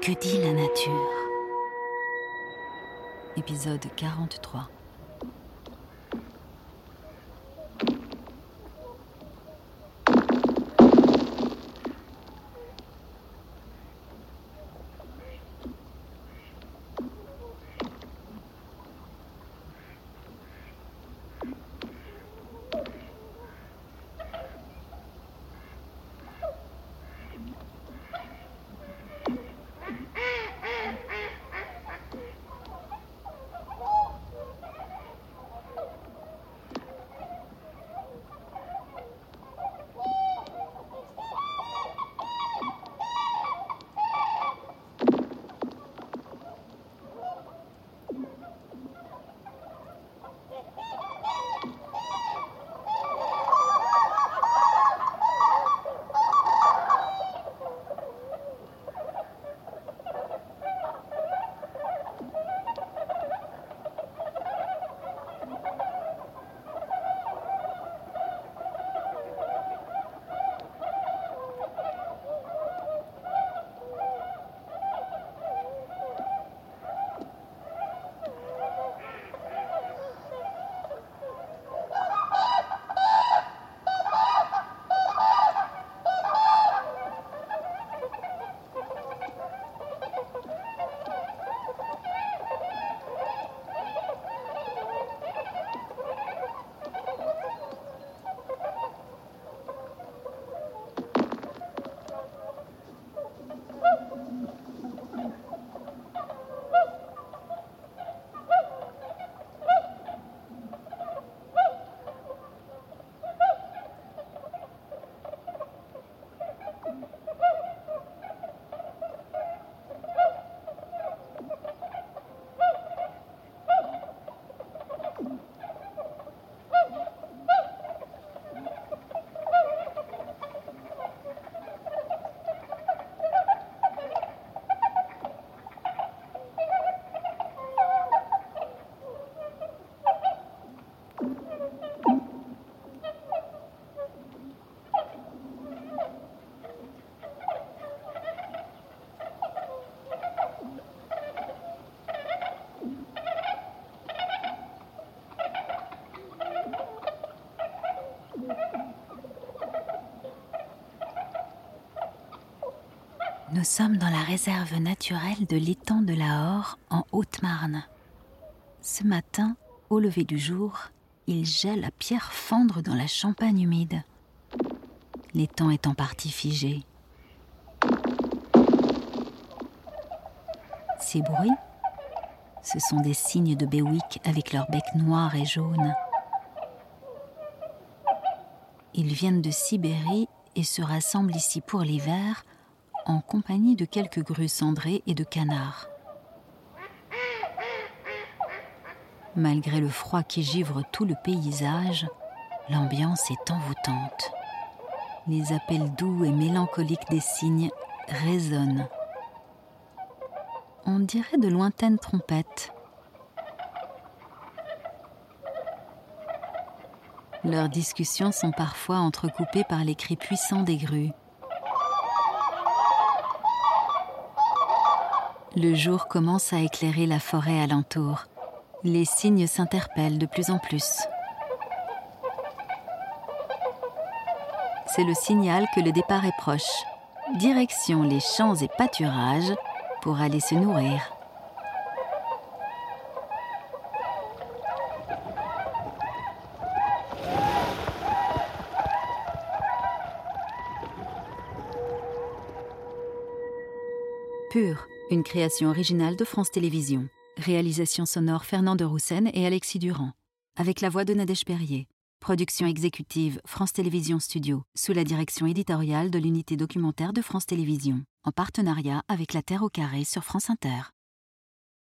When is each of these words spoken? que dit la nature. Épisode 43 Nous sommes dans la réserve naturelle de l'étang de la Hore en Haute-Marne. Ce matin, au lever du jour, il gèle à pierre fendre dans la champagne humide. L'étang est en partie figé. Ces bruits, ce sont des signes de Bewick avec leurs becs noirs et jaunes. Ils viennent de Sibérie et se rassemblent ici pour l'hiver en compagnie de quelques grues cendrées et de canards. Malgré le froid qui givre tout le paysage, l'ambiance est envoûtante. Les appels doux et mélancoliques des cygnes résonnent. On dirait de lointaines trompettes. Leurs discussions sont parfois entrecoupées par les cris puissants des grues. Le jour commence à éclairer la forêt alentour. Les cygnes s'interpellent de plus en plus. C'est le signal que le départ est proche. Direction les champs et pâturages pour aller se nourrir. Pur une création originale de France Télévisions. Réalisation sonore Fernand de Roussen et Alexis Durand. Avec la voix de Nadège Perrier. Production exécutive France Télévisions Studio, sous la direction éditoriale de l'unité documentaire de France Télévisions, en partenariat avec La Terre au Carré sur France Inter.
que 0.00 0.12
dit 0.20 0.38
la 0.40 0.52
nature. 0.52 1.10
Épisode 3.36 3.84
43 3.96 4.70
Nous 163.54 163.62
sommes 163.62 163.98
dans 163.98 164.10
la 164.10 164.24
réserve 164.24 164.80
naturelle 164.80 165.46
de 165.48 165.56
l'étang 165.56 166.02
de 166.02 166.12
la 166.12 166.56
Hore 166.56 166.76
en 166.90 167.04
Haute-Marne. 167.12 167.84
Ce 168.80 169.04
matin, 169.04 169.56
au 169.90 170.00
lever 170.00 170.24
du 170.24 170.40
jour, 170.40 170.90
il 171.28 171.46
gèle 171.46 171.84
à 171.84 171.92
pierre 171.92 172.32
fendre 172.32 172.82
dans 172.82 172.96
la 172.96 173.06
champagne 173.06 173.60
humide. 173.60 174.02
L'étang 175.34 175.70
est 175.70 175.86
en 175.86 175.94
partie 175.94 176.32
figé. 176.32 176.82
Ces 180.98 181.22
bruits, 181.22 181.56
ce 182.60 182.80
sont 182.80 182.98
des 183.02 183.14
signes 183.14 183.54
de 183.54 183.66
Bewick 183.66 184.20
avec 184.24 184.52
leurs 184.52 184.68
becs 184.68 184.96
noirs 184.96 185.36
et 185.36 185.46
jaunes. 185.46 185.94
Ils 188.94 189.14
viennent 189.14 189.42
de 189.42 189.52
Sibérie 189.52 190.26
et 190.56 190.64
se 190.64 190.82
rassemblent 190.82 191.36
ici 191.36 191.60
pour 191.60 191.82
l'hiver 191.82 192.44
en 193.06 193.20
compagnie 193.20 193.76
de 193.76 193.84
quelques 193.84 194.22
grues 194.24 194.48
cendrées 194.48 195.02
et 195.06 195.14
de 195.14 195.24
canards. 195.24 195.88
Malgré 199.36 199.80
le 199.80 199.88
froid 199.88 200.22
qui 200.22 200.42
givre 200.42 200.82
tout 200.92 201.04
le 201.04 201.14
paysage, 201.24 202.06
l'ambiance 202.68 203.30
est 203.30 203.50
envoûtante. 203.50 204.32
Les 205.26 205.52
appels 205.52 205.92
doux 205.94 206.24
et 206.24 206.30
mélancoliques 206.30 207.08
des 207.10 207.20
cygnes 207.20 207.70
résonnent. 208.08 208.86
On 210.86 210.98
dirait 210.98 211.38
de 211.38 211.48
lointaines 211.48 211.98
trompettes. 211.98 212.72
Leurs 217.42 217.68
discussions 217.68 218.32
sont 218.32 218.52
parfois 218.52 218.98
entrecoupées 218.98 219.64
par 219.64 219.84
les 219.84 219.94
cris 219.94 220.16
puissants 220.16 220.62
des 220.62 220.76
grues. 220.76 221.10
Le 225.56 225.72
jour 225.76 226.08
commence 226.08 226.52
à 226.52 226.58
éclairer 226.58 227.06
la 227.06 227.20
forêt 227.20 227.60
alentour. 227.60 228.24
Les 228.82 229.04
cygnes 229.04 229.46
s'interpellent 229.46 230.18
de 230.18 230.26
plus 230.26 230.50
en 230.50 230.58
plus. 230.58 231.02
C'est 234.86 235.04
le 235.04 235.14
signal 235.14 235.68
que 235.72 235.80
le 235.80 235.92
départ 235.92 236.24
est 236.24 236.36
proche. 236.38 236.62
Direction 237.36 238.02
les 238.02 238.18
champs 238.18 238.56
et 238.56 238.68
pâturages 238.76 239.54
pour 240.02 240.20
aller 240.20 240.40
se 240.40 240.56
nourrir. 240.56 241.00
Pur 254.50 254.88
une 255.10 255.22
création 255.22 255.68
originale 255.68 256.16
de 256.16 256.24
France 256.24 256.50
Télévisions. 256.50 257.08
Réalisation 257.36 258.06
sonore 258.06 258.44
Fernand 258.44 258.76
de 258.76 258.84
Roussen 258.84 259.30
et 259.34 259.46
Alexis 259.46 259.78
Durand. 259.78 260.12
Avec 260.56 260.80
la 260.80 260.88
voix 260.88 261.04
de 261.04 261.14
Nadège 261.14 261.44
Perrier. 261.44 261.86
Production 262.20 262.66
exécutive 262.66 263.40
France 263.44 263.72
Télévisions 263.72 264.18
Studio, 264.18 264.62
sous 264.74 264.92
la 264.92 265.04
direction 265.04 265.46
éditoriale 265.46 266.10
de 266.10 266.18
l'unité 266.18 266.56
documentaire 266.56 267.12
de 267.12 267.20
France 267.20 267.44
Télévisions, 267.44 268.02
en 268.24 268.32
partenariat 268.32 269.02
avec 269.08 269.34
La 269.34 269.42
Terre 269.42 269.62
au 269.62 269.68
Carré 269.68 270.04
sur 270.04 270.24
France 270.24 270.48
Inter. 270.48 270.93